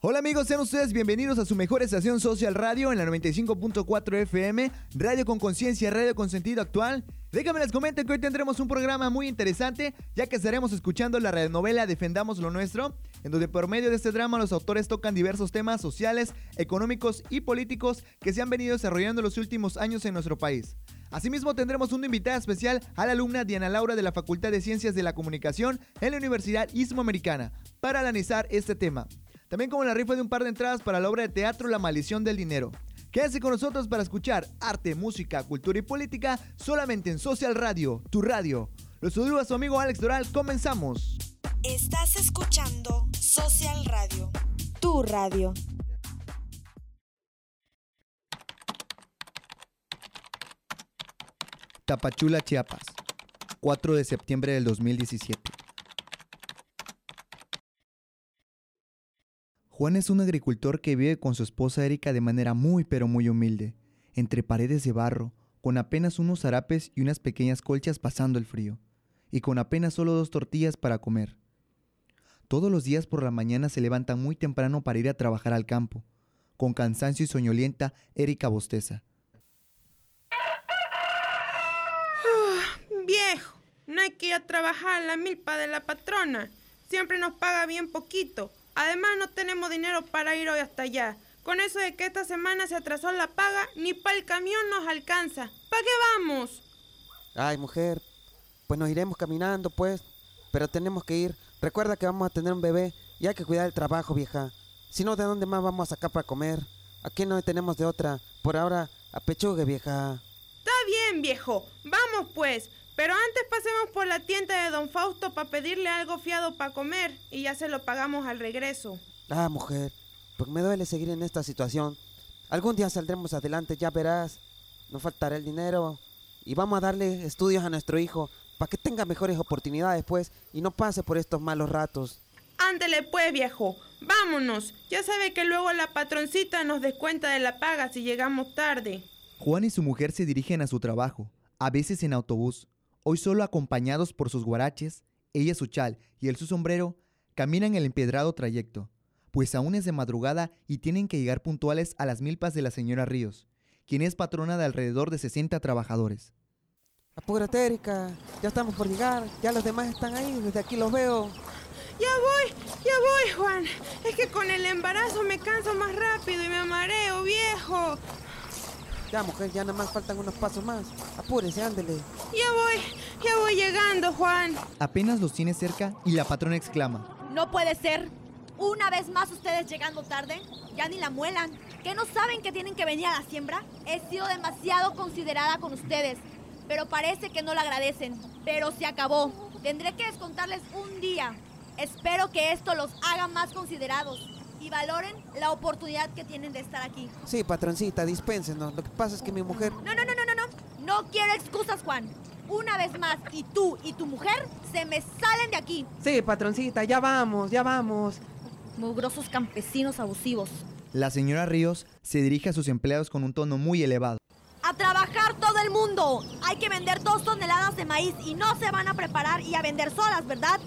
[0.00, 4.70] Hola amigos, sean ustedes bienvenidos a su mejor estación social radio en la 95.4 FM,
[4.94, 7.04] radio con conciencia, radio con sentido actual.
[7.32, 11.32] Déjame les comento que hoy tendremos un programa muy interesante, ya que estaremos escuchando la
[11.32, 15.50] radionovela Defendamos lo Nuestro, en donde por medio de este drama los autores tocan diversos
[15.50, 20.38] temas sociales, económicos y políticos que se han venido desarrollando los últimos años en nuestro
[20.38, 20.76] país.
[21.10, 24.94] Asimismo tendremos una invitada especial a la alumna Diana Laura de la Facultad de Ciencias
[24.94, 29.08] de la Comunicación en la Universidad Istmoamericana para analizar este tema.
[29.48, 31.78] También como la rifa de un par de entradas para la obra de teatro La
[31.78, 32.70] maldición del dinero.
[33.10, 38.20] Quédense con nosotros para escuchar arte, música, cultura y política solamente en Social Radio, tu
[38.20, 38.68] radio.
[39.00, 41.16] Los saludo a su amigo Alex Doral, comenzamos.
[41.62, 44.30] Estás escuchando Social Radio,
[44.80, 45.54] tu radio.
[51.86, 52.82] Tapachula, Chiapas,
[53.60, 55.47] 4 de septiembre del 2017.
[59.78, 63.28] Juan es un agricultor que vive con su esposa Erika de manera muy pero muy
[63.28, 63.76] humilde,
[64.16, 68.80] entre paredes de barro, con apenas unos zarapes y unas pequeñas colchas pasando el frío,
[69.30, 71.36] y con apenas solo dos tortillas para comer.
[72.48, 75.64] Todos los días por la mañana se levanta muy temprano para ir a trabajar al
[75.64, 76.02] campo.
[76.56, 79.04] Con cansancio y soñolienta, Erika bosteza.
[83.06, 86.50] viejo, no hay que ir a trabajar a la milpa de la patrona.
[86.90, 88.50] Siempre nos paga bien poquito.
[88.78, 91.16] Además, no tenemos dinero para ir hoy hasta allá.
[91.42, 94.86] Con eso de que esta semana se atrasó la paga, ni para el camión nos
[94.86, 95.50] alcanza.
[95.68, 96.62] ¿Para qué vamos?
[97.34, 98.00] Ay, mujer,
[98.68, 100.00] pues nos iremos caminando, pues.
[100.52, 101.36] Pero tenemos que ir.
[101.60, 104.52] Recuerda que vamos a tener un bebé y hay que cuidar el trabajo, vieja.
[104.90, 106.60] Si no, ¿de dónde más vamos a sacar para comer?
[107.02, 108.20] Aquí no tenemos de otra.
[108.42, 110.22] Por ahora, a pechugue, vieja.
[110.58, 111.66] Está bien, viejo.
[111.82, 112.70] Vamos, pues.
[112.98, 117.16] Pero antes pasemos por la tienda de don Fausto para pedirle algo fiado para comer
[117.30, 118.98] y ya se lo pagamos al regreso.
[119.30, 119.92] Ah, mujer,
[120.36, 121.96] pues me duele seguir en esta situación.
[122.50, 124.40] Algún día saldremos adelante, ya verás.
[124.90, 126.00] No faltará el dinero.
[126.44, 130.60] Y vamos a darle estudios a nuestro hijo para que tenga mejores oportunidades, pues, y
[130.60, 132.20] no pase por estos malos ratos.
[132.56, 133.76] Ándele pues, viejo.
[134.00, 134.74] Vámonos.
[134.90, 139.04] Ya sabe que luego la patroncita nos descuenta de la paga si llegamos tarde.
[139.38, 142.66] Juan y su mujer se dirigen a su trabajo, a veces en autobús,
[143.10, 145.02] Hoy solo acompañados por sus guaraches,
[145.32, 146.98] ella su chal y él su sombrero,
[147.34, 148.90] caminan el empedrado trayecto,
[149.30, 152.70] pues aún es de madrugada y tienen que llegar puntuales a las milpas de la
[152.70, 153.48] señora Ríos,
[153.86, 156.34] quien es patrona de alrededor de 60 trabajadores.
[157.16, 158.10] Apúrate, Erika,
[158.42, 161.30] ya estamos por llegar, ya los demás están ahí, desde aquí los veo.
[161.98, 162.52] Ya voy,
[162.84, 163.64] ya voy, Juan.
[164.04, 167.96] Es que con el embarazo me canso más rápido y me mareo, viejo.
[169.10, 170.82] Ya, mujer, ya nada más faltan unos pasos más.
[171.16, 171.94] Apúrese, ándele.
[172.36, 174.54] Ya voy, ya voy llegando, Juan.
[174.78, 177.06] Apenas los tiene cerca y la patrona exclama.
[177.32, 178.10] No puede ser.
[178.58, 180.42] Una vez más ustedes llegando tarde,
[180.76, 181.52] ya ni la muelan.
[181.82, 183.62] ¿Que no saben que tienen que venir a la siembra?
[183.86, 186.18] He sido demasiado considerada con ustedes,
[186.66, 188.20] pero parece que no la agradecen.
[188.44, 189.32] Pero se acabó.
[189.62, 191.34] Tendré que descontarles un día.
[191.78, 196.82] Espero que esto los haga más considerados y valoren la oportunidad que tienen de estar
[196.82, 197.08] aquí.
[197.24, 198.74] Sí, patroncita, dispénsenos.
[198.74, 199.72] Lo que pasa es que mi mujer...
[199.72, 200.84] No, no, no, no, no, no.
[200.84, 202.08] No quiero excusas, Juan.
[202.48, 205.86] Una vez más, y tú y tu mujer se me salen de aquí.
[206.02, 208.16] Sí, patroncita, ya vamos, ya vamos.
[208.78, 210.48] Mugrosos campesinos abusivos.
[210.94, 214.16] La señora Ríos se dirige a sus empleados con un tono muy elevado.
[214.62, 216.24] ¡A trabajar todo el mundo!
[216.42, 219.62] Hay que vender dos toneladas de maíz y no se van a preparar y a
[219.62, 220.58] vender solas, ¿verdad?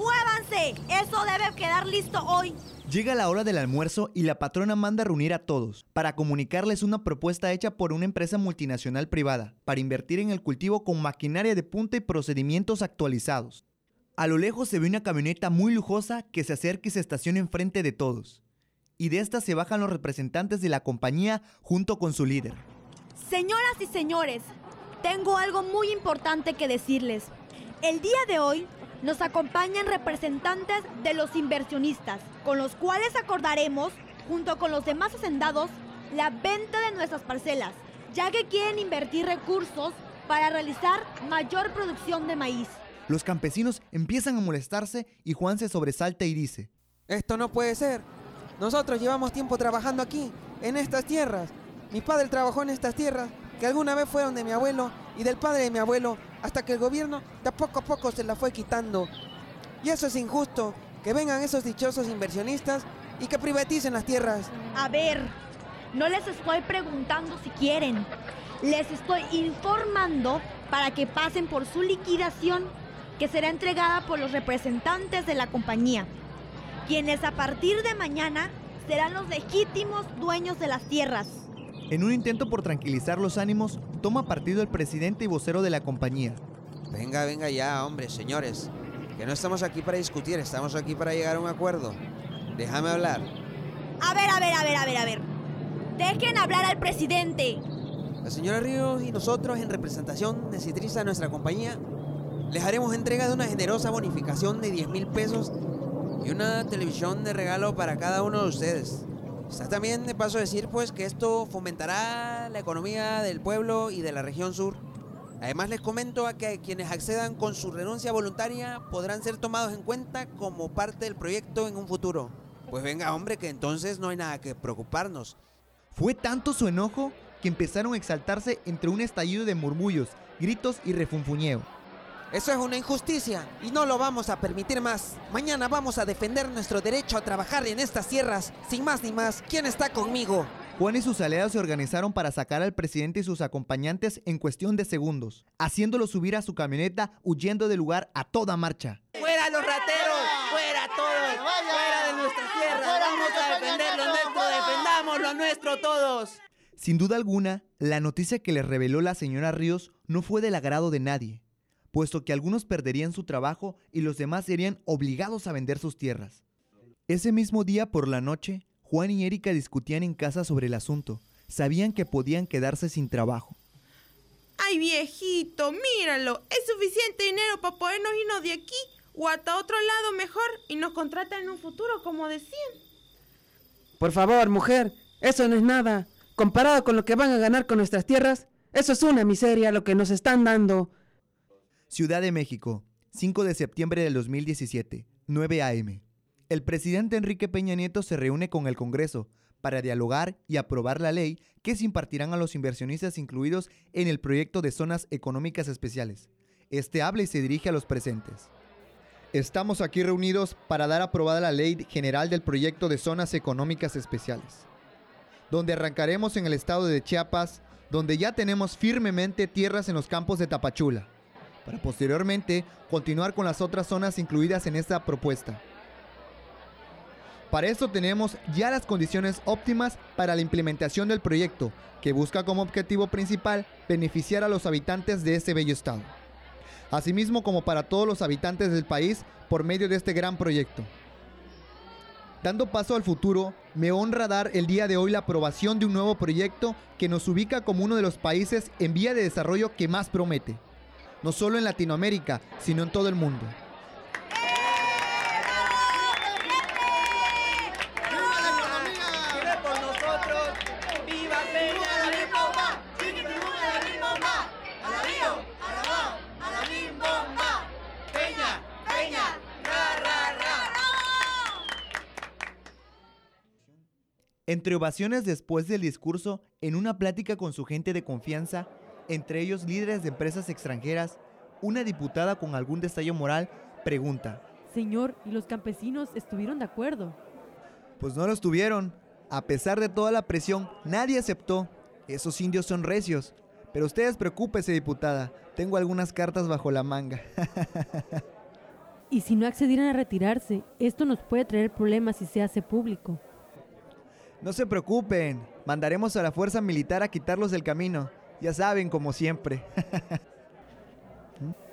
[0.00, 0.80] ¡Muévanse!
[0.88, 2.54] Eso debe quedar listo hoy.
[2.90, 6.82] Llega la hora del almuerzo y la patrona manda a reunir a todos para comunicarles
[6.82, 11.54] una propuesta hecha por una empresa multinacional privada para invertir en el cultivo con maquinaria
[11.54, 13.66] de punta y procedimientos actualizados.
[14.16, 17.38] A lo lejos se ve una camioneta muy lujosa que se acerca y se estaciona
[17.38, 18.42] enfrente de todos.
[18.96, 22.54] Y de esta se bajan los representantes de la compañía junto con su líder.
[23.28, 24.40] Señoras y señores,
[25.02, 27.24] tengo algo muy importante que decirles.
[27.82, 28.66] El día de hoy
[29.02, 33.92] nos acompañan representantes de los inversionistas, con los cuales acordaremos,
[34.28, 35.70] junto con los demás hacendados,
[36.14, 37.72] la venta de nuestras parcelas,
[38.14, 39.92] ya que quieren invertir recursos
[40.28, 42.68] para realizar mayor producción de maíz.
[43.08, 46.70] Los campesinos empiezan a molestarse y Juan se sobresalta y dice,
[47.08, 48.02] Esto no puede ser.
[48.60, 50.30] Nosotros llevamos tiempo trabajando aquí,
[50.62, 51.50] en estas tierras.
[51.90, 55.36] Mi padre trabajó en estas tierras que alguna vez fueron de mi abuelo y del
[55.36, 58.52] padre de mi abuelo, hasta que el gobierno de poco a poco se la fue
[58.52, 59.08] quitando.
[59.82, 62.84] Y eso es injusto, que vengan esos dichosos inversionistas
[63.20, 64.50] y que privaticen las tierras.
[64.76, 65.22] A ver,
[65.94, 68.04] no les estoy preguntando si quieren,
[68.62, 70.40] les estoy informando
[70.70, 72.64] para que pasen por su liquidación,
[73.18, 76.06] que será entregada por los representantes de la compañía,
[76.86, 78.50] quienes a partir de mañana
[78.86, 81.39] serán los legítimos dueños de las tierras.
[81.90, 85.80] En un intento por tranquilizar los ánimos, toma partido el presidente y vocero de la
[85.80, 86.36] compañía.
[86.92, 88.70] Venga, venga ya, hombre, señores.
[89.18, 91.92] Que no estamos aquí para discutir, estamos aquí para llegar a un acuerdo.
[92.56, 93.20] Déjame hablar.
[94.00, 95.20] A ver, a ver, a ver, a ver, a ver.
[95.98, 97.58] Dejen hablar al presidente.
[98.22, 101.76] La señora Ríos y nosotros, en representación de Citriza, nuestra compañía,
[102.52, 105.50] les haremos entrega de una generosa bonificación de 10 mil pesos
[106.24, 109.04] y una televisión de regalo para cada uno de ustedes.
[109.70, 114.22] También de paso decir pues que esto fomentará la economía del pueblo y de la
[114.22, 114.76] región sur.
[115.40, 119.82] Además les comento a que quienes accedan con su renuncia voluntaria podrán ser tomados en
[119.82, 122.30] cuenta como parte del proyecto en un futuro.
[122.68, 125.36] Pues venga hombre que entonces no hay nada que preocuparnos.
[125.92, 127.12] Fue tanto su enojo
[127.42, 130.08] que empezaron a exaltarse entre un estallido de murmullos,
[130.38, 131.62] gritos y refunfuñeo.
[132.32, 135.16] Eso es una injusticia y no lo vamos a permitir más.
[135.32, 138.52] Mañana vamos a defender nuestro derecho a trabajar en estas tierras.
[138.68, 140.46] Sin más ni más, ¿quién está conmigo?
[140.78, 144.76] Juan y sus aliados se organizaron para sacar al presidente y sus acompañantes en cuestión
[144.76, 149.02] de segundos, haciéndolo subir a su camioneta huyendo del lugar a toda marcha.
[149.18, 150.20] ¡Fuera los rateros!
[150.52, 151.36] ¡Fuera todos!
[151.36, 153.00] ¡Fuera de nuestras tierras!
[153.00, 154.42] ¡Vamos a defender lo nuestro!
[154.48, 156.38] ¡Defendamos lo nuestro todos!
[156.76, 160.92] Sin duda alguna, la noticia que les reveló la señora Ríos no fue del agrado
[160.92, 161.42] de nadie
[161.90, 166.44] puesto que algunos perderían su trabajo y los demás serían obligados a vender sus tierras.
[167.08, 171.20] Ese mismo día por la noche, Juan y Erika discutían en casa sobre el asunto.
[171.48, 173.56] Sabían que podían quedarse sin trabajo.
[174.58, 176.42] Ay, viejito, míralo.
[176.50, 178.74] Es suficiente dinero para podernos irnos de aquí
[179.14, 182.70] o hasta otro lado mejor y nos contratan en un futuro, como decían.
[183.98, 186.06] Por favor, mujer, eso no es nada.
[186.34, 189.84] Comparado con lo que van a ganar con nuestras tierras, eso es una miseria lo
[189.84, 190.90] que nos están dando.
[191.90, 192.84] Ciudad de México,
[193.14, 196.00] 5 de septiembre del 2017, 9 a.m.
[196.48, 199.28] El presidente Enrique Peña Nieto se reúne con el Congreso
[199.60, 204.20] para dialogar y aprobar la ley que se impartirán a los inversionistas incluidos en el
[204.20, 206.28] proyecto de zonas económicas especiales.
[206.70, 208.50] Este habla y se dirige a los presentes.
[209.32, 214.64] Estamos aquí reunidos para dar aprobada la ley general del proyecto de zonas económicas especiales,
[215.50, 220.38] donde arrancaremos en el estado de Chiapas, donde ya tenemos firmemente tierras en los campos
[220.38, 221.08] de Tapachula
[221.64, 225.60] para posteriormente continuar con las otras zonas incluidas en esta propuesta.
[227.50, 232.62] Para esto tenemos ya las condiciones óptimas para la implementación del proyecto, que busca como
[232.62, 236.00] objetivo principal beneficiar a los habitantes de este bello estado,
[236.90, 240.84] asimismo como para todos los habitantes del país por medio de este gran proyecto.
[242.42, 245.92] Dando paso al futuro, me honra dar el día de hoy la aprobación de un
[245.92, 249.88] nuevo proyecto que nos ubica como uno de los países en vía de desarrollo que
[249.88, 250.56] más promete
[251.22, 253.46] no solo en Latinoamérica, sino en todo el mundo.
[274.46, 278.66] Entre ovaciones después del discurso, en una plática con su gente de confianza,
[279.10, 281.18] entre ellos líderes de empresas extranjeras,
[281.60, 283.48] una diputada con algún destello moral
[283.84, 284.40] pregunta.
[284.72, 287.12] Señor, ¿y los campesinos estuvieron de acuerdo?
[287.98, 288.92] Pues no lo estuvieron.
[289.28, 291.68] A pesar de toda la presión, nadie aceptó.
[292.06, 293.34] Esos indios son recios.
[293.72, 295.32] Pero ustedes preocúpese, diputada.
[295.56, 297.20] Tengo algunas cartas bajo la manga.
[299.10, 303.18] y si no accedieran a retirarse, esto nos puede traer problemas si se hace público.
[304.40, 305.40] No se preocupen.
[305.66, 308.08] Mandaremos a la fuerza militar a quitarlos del camino.
[308.40, 309.62] Ya saben, como siempre.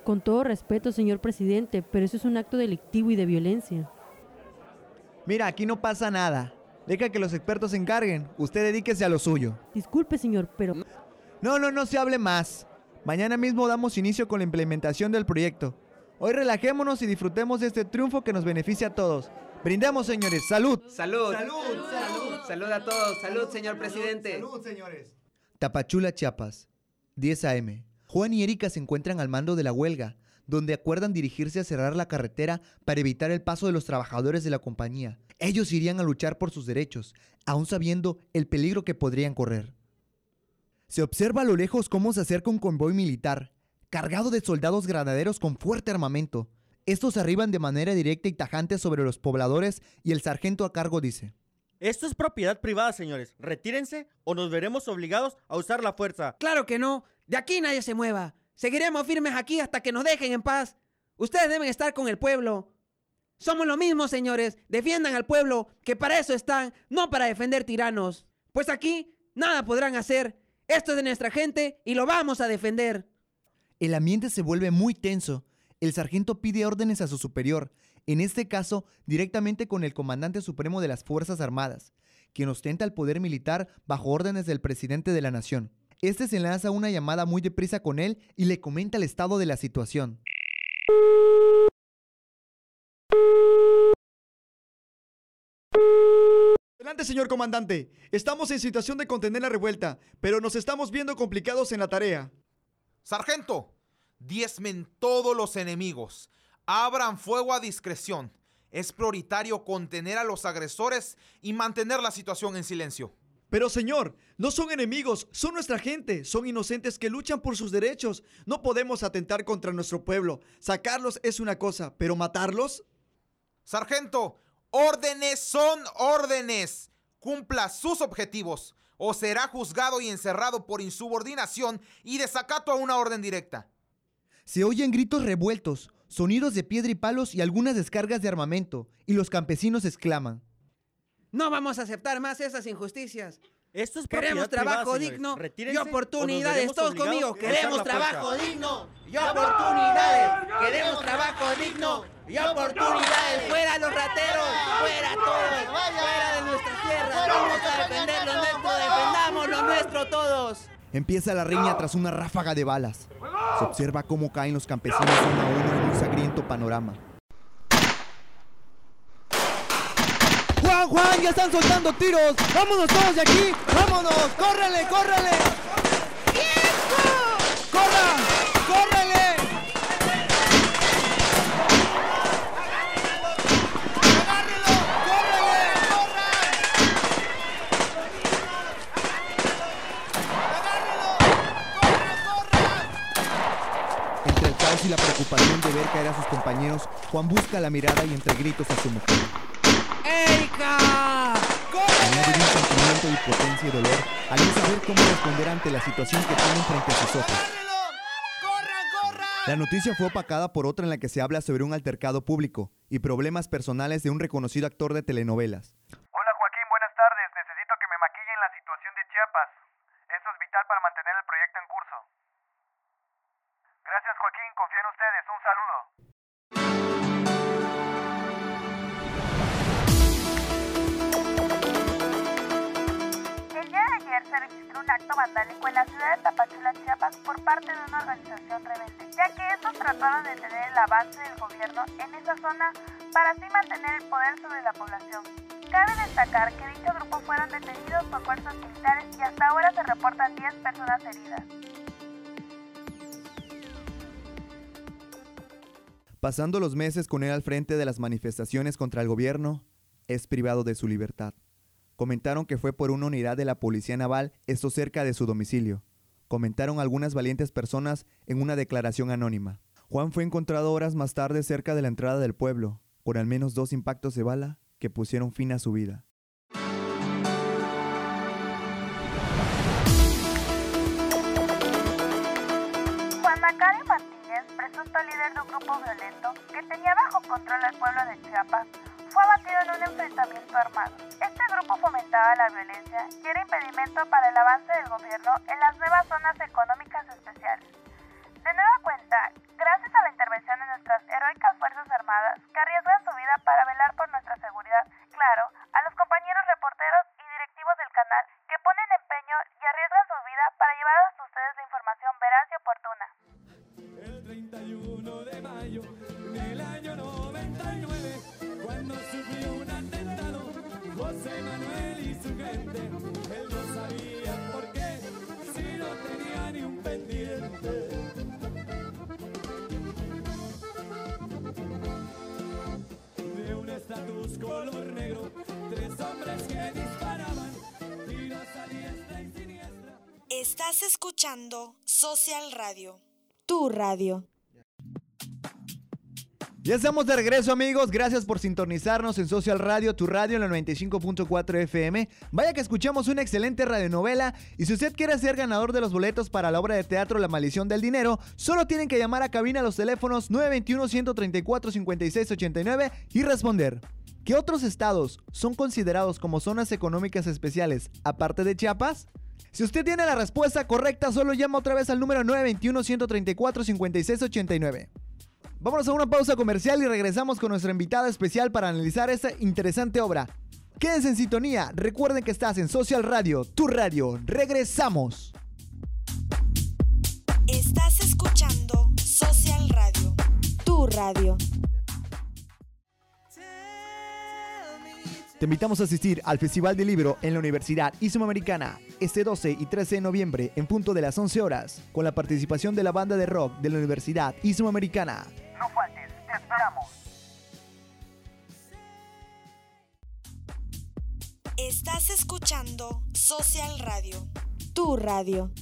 [0.04, 3.90] Con todo respeto, señor presidente, pero eso es un acto delictivo y de violencia.
[5.26, 6.54] Mira, aquí no pasa nada.
[6.86, 8.26] Deja que los expertos se encarguen.
[8.38, 9.58] Usted dedíquese a lo suyo.
[9.74, 10.74] Disculpe, señor, pero...
[11.42, 12.66] No, no, no se hable más.
[13.04, 15.74] Mañana mismo damos inicio con la implementación del proyecto.
[16.18, 19.30] Hoy relajémonos y disfrutemos de este triunfo que nos beneficia a todos.
[19.62, 20.48] Brindemos, señores.
[20.48, 20.80] Salud.
[20.88, 21.34] Salud.
[21.34, 21.54] Salud.
[21.90, 22.46] Salud.
[22.46, 23.20] Salud a todos.
[23.20, 24.32] Salud, señor presidente.
[24.32, 25.17] Salud, señores.
[25.58, 26.68] Tapachula, Chiapas,
[27.16, 27.84] 10 a.m.
[28.06, 31.96] Juan y Erika se encuentran al mando de la huelga, donde acuerdan dirigirse a cerrar
[31.96, 35.18] la carretera para evitar el paso de los trabajadores de la compañía.
[35.40, 37.12] Ellos irían a luchar por sus derechos,
[37.44, 39.74] aún sabiendo el peligro que podrían correr.
[40.86, 43.52] Se observa a lo lejos cómo se acerca un convoy militar,
[43.90, 46.48] cargado de soldados granaderos con fuerte armamento.
[46.86, 51.00] Estos arriban de manera directa y tajante sobre los pobladores y el sargento a cargo
[51.00, 51.34] dice,
[51.80, 53.34] esto es propiedad privada, señores.
[53.38, 56.36] Retírense o nos veremos obligados a usar la fuerza.
[56.38, 57.04] Claro que no.
[57.26, 58.34] De aquí nadie se mueva.
[58.54, 60.76] Seguiremos firmes aquí hasta que nos dejen en paz.
[61.16, 62.72] Ustedes deben estar con el pueblo.
[63.38, 64.56] Somos lo mismo, señores.
[64.68, 68.26] Defiendan al pueblo, que para eso están, no para defender tiranos.
[68.52, 70.40] Pues aquí nada podrán hacer.
[70.66, 73.08] Esto es de nuestra gente y lo vamos a defender.
[73.78, 75.44] El ambiente se vuelve muy tenso.
[75.80, 77.70] El sargento pide órdenes a su superior,
[78.08, 81.92] en este caso directamente con el comandante supremo de las Fuerzas Armadas,
[82.32, 85.70] quien ostenta el poder militar bajo órdenes del presidente de la nación.
[86.00, 89.44] Este se lanza una llamada muy deprisa con él y le comenta el estado de
[89.44, 90.20] la situación.
[96.78, 97.90] Adelante, señor comandante.
[98.10, 102.32] Estamos en situación de contener la revuelta, pero nos estamos viendo complicados en la tarea.
[103.02, 103.74] Sargento,
[104.18, 106.30] diezmen todos los enemigos.
[106.70, 108.30] Abran fuego a discreción.
[108.70, 113.14] Es prioritario contener a los agresores y mantener la situación en silencio.
[113.48, 118.22] Pero señor, no son enemigos, son nuestra gente, son inocentes que luchan por sus derechos.
[118.44, 120.40] No podemos atentar contra nuestro pueblo.
[120.58, 122.84] Sacarlos es una cosa, pero matarlos...
[123.64, 126.90] Sargento, órdenes son órdenes.
[127.18, 133.22] Cumpla sus objetivos o será juzgado y encerrado por insubordinación y desacato a una orden
[133.22, 133.70] directa.
[134.44, 139.12] Se oyen gritos revueltos, sonidos de piedra y palos y algunas descargas de armamento, y
[139.12, 140.42] los campesinos exclaman.
[141.30, 143.40] No vamos a aceptar más esas injusticias.
[143.74, 146.72] Esto es Queremos trabajo privada, digno y oportunidades.
[146.74, 147.34] Todos conmigo.
[147.34, 150.46] Queremos trabajo digno y oportunidades.
[150.60, 153.48] Queremos trabajo digno y oportunidades.
[153.48, 154.48] Fuera los rateros.
[154.80, 156.00] Fuera todos.
[156.00, 157.28] Fuera de nuestras tierras.
[157.28, 158.70] Vamos a defender lo nuestro.
[158.72, 160.68] Defendamos lo nuestro todos.
[160.92, 163.08] Empieza la riña tras una ráfaga de balas.
[163.58, 166.94] Se observa cómo caen los campesinos uno a uno en un sangriento panorama.
[170.62, 172.34] Juan, Juan, ya están soltando tiros.
[172.54, 173.52] Vámonos todos de aquí.
[173.74, 174.14] Vámonos.
[174.38, 175.30] Córrele, córrele.
[177.70, 178.16] ¡Corra!
[178.66, 179.36] ¡Córrele!
[194.24, 197.70] Entre el caos y la preocupación de ver caer a sus compañeros, Juan busca la
[197.70, 199.16] mirada y entre gritos a su mujer.
[200.04, 201.34] ¡Erika!
[201.34, 203.98] Añade un sentimiento de impotencia y dolor
[204.30, 207.38] al no saber cómo responder ante la situación que tienen frente a sus ojos.
[209.46, 212.70] La noticia fue opacada por otra en la que se habla sobre un altercado público
[212.90, 215.74] y problemas personales de un reconocido actor de telenovelas.
[234.26, 237.98] Se registró un acto vandálico en la ciudad de Tapachula, Chiapas, por parte de una
[237.98, 242.72] organización rebelde, ya que estos trataron de detener el avance del gobierno en esa zona
[243.12, 245.22] para así mantener el poder sobre la población.
[245.70, 250.34] Cabe destacar que dicho grupo fueron detenidos por fuerzas militares y hasta ahora se reportan
[250.34, 251.42] 10 personas heridas.
[256.20, 259.62] Pasando los meses con él al frente de las manifestaciones contra el gobierno,
[260.08, 261.34] es privado de su libertad.
[261.98, 265.82] Comentaron que fue por una unidad de la Policía Naval, esto cerca de su domicilio.
[266.28, 269.58] Comentaron algunas valientes personas en una declaración anónima.
[269.88, 273.54] Juan fue encontrado horas más tarde cerca de la entrada del pueblo, por al menos
[273.54, 276.04] dos impactos de bala que pusieron fin a su vida.
[283.22, 288.00] Juan Macario Martínez, presunto líder de un grupo violento que tenía bajo control al pueblo
[288.08, 288.68] de Chiapas,
[289.10, 290.96] fue abatido en un enfrentamiento armado.
[290.98, 295.76] Este grupo fomentaba la violencia y era impedimento para el avance del gobierno en las
[295.76, 297.68] nuevas zonas económicas especiales.
[298.42, 303.14] De nueva cuenta, gracias a la intervención de nuestras heroicas Fuerzas Armadas que arriesgan su
[303.16, 308.24] vida para velar por nuestra seguridad, claro, a los compañeros reporteros y directivos del canal
[308.48, 311.17] que ponen empeño y arriesgan su vida para llevar hasta
[341.18, 343.00] escuchando Social Radio,
[343.44, 344.24] tu radio.
[346.62, 350.48] Ya estamos de regreso amigos, gracias por sintonizarnos en Social Radio, tu radio en la
[350.48, 352.08] 95.4 FM.
[352.30, 356.30] Vaya que escuchamos una excelente radionovela y si usted quiere ser ganador de los boletos
[356.30, 359.58] para la obra de teatro La maldición del dinero, solo tienen que llamar a cabina
[359.58, 363.80] a los teléfonos 921-134-5689 y responder.
[364.24, 369.08] ¿Qué otros estados son considerados como zonas económicas especiales aparte de Chiapas?
[369.50, 374.88] Si usted tiene la respuesta correcta, solo llama otra vez al número 921-134-5689.
[375.60, 380.00] Vámonos a una pausa comercial y regresamos con nuestra invitada especial para analizar esta interesante
[380.00, 380.28] obra.
[380.78, 384.20] Quédense en sintonía, recuerden que estás en Social Radio, tu radio.
[384.24, 385.32] Regresamos.
[387.48, 390.14] Estás escuchando Social Radio,
[390.64, 391.36] tu radio.
[395.38, 399.66] Te invitamos a asistir al Festival del Libro en la Universidad Islamoamericana este 12 y
[399.66, 403.16] 13 de noviembre en punto de las 11 horas, con la participación de la banda
[403.16, 405.24] de rock de la Universidad Islamoamericana.
[405.60, 406.86] No faltes, te esperamos.
[411.56, 414.26] Estás escuchando Social Radio,
[414.72, 415.52] tu radio.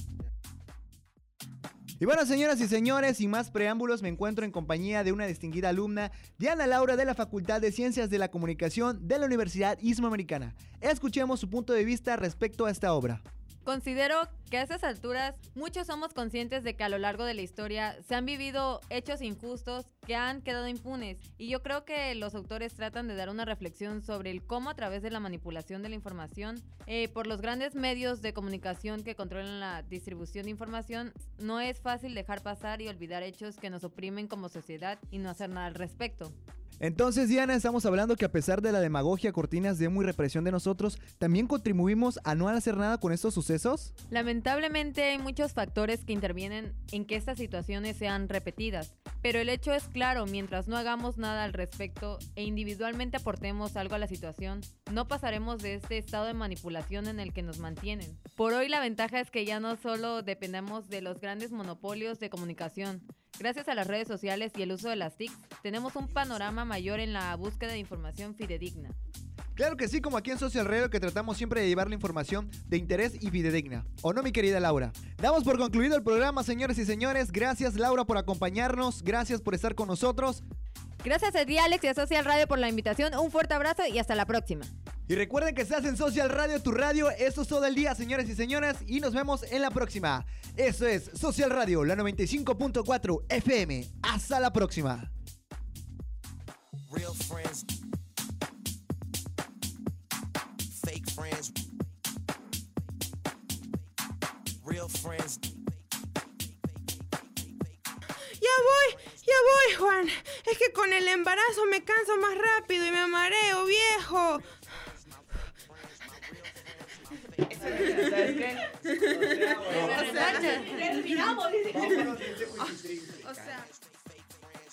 [1.99, 5.69] Y bueno, señoras y señores, sin más preámbulos, me encuentro en compañía de una distinguida
[5.69, 10.53] alumna, Diana Laura de la Facultad de Ciencias de la Comunicación de la Universidad Islamoamericana.
[10.79, 13.23] Escuchemos su punto de vista respecto a esta obra.
[13.67, 17.41] Considero que a estas alturas muchos somos conscientes de que a lo largo de la
[17.41, 22.33] historia se han vivido hechos injustos que han quedado impunes y yo creo que los
[22.33, 25.89] autores tratan de dar una reflexión sobre el cómo a través de la manipulación de
[25.89, 31.11] la información eh, por los grandes medios de comunicación que controlan la distribución de información
[31.37, 35.29] no es fácil dejar pasar y olvidar hechos que nos oprimen como sociedad y no
[35.29, 36.31] hacer nada al respecto.
[36.79, 40.51] Entonces, Diana, estamos hablando que a pesar de la demagogia, cortinas de muy represión de
[40.51, 43.93] nosotros, ¿también contribuimos a no hacer nada con estos sucesos?
[44.11, 48.93] Lamentablemente hay muchos factores que intervienen en que estas situaciones sean repetidas,
[49.23, 53.95] pero el hecho es claro, mientras no hagamos nada al respecto e individualmente aportemos algo
[53.95, 58.19] a la situación, no pasaremos de este estado de manipulación en el que nos mantienen.
[58.35, 62.29] Por hoy la ventaja es que ya no solo dependemos de los grandes monopolios de
[62.29, 63.01] comunicación,
[63.39, 66.99] Gracias a las redes sociales y el uso de las TIC, tenemos un panorama mayor
[66.99, 68.89] en la búsqueda de información fidedigna.
[69.53, 72.49] Claro que sí, como aquí en Social Radio que tratamos siempre de llevar la información
[72.67, 73.85] de interés y fidedigna.
[74.03, 74.91] ¿O no, mi querida Laura?
[75.17, 77.31] Damos por concluido el programa, señores y señores.
[77.31, 79.03] Gracias, Laura, por acompañarnos.
[79.03, 80.43] Gracias por estar con nosotros.
[81.03, 83.15] Gracias a ti, Alex, y a Social Radio por la invitación.
[83.15, 84.65] Un fuerte abrazo y hasta la próxima.
[85.09, 87.09] Y recuerden que estás en Social Radio, tu radio.
[87.11, 88.77] Eso es todo el día, señores y señoras.
[88.87, 90.25] Y nos vemos en la próxima.
[90.57, 93.87] Eso es Social Radio, la 95.4 FM.
[94.01, 95.09] Hasta la próxima.
[96.91, 97.65] Real friends.
[100.83, 101.53] Fake friends.
[104.65, 105.39] Real friends.
[108.41, 110.07] Ya voy, ya voy, Juan.
[110.51, 114.41] Es que con el embarazo me canso más rápido y me mareo, viejo.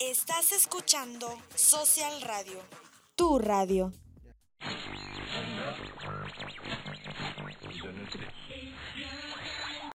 [0.00, 2.60] Estás escuchando Social Radio,
[3.16, 3.92] tu radio.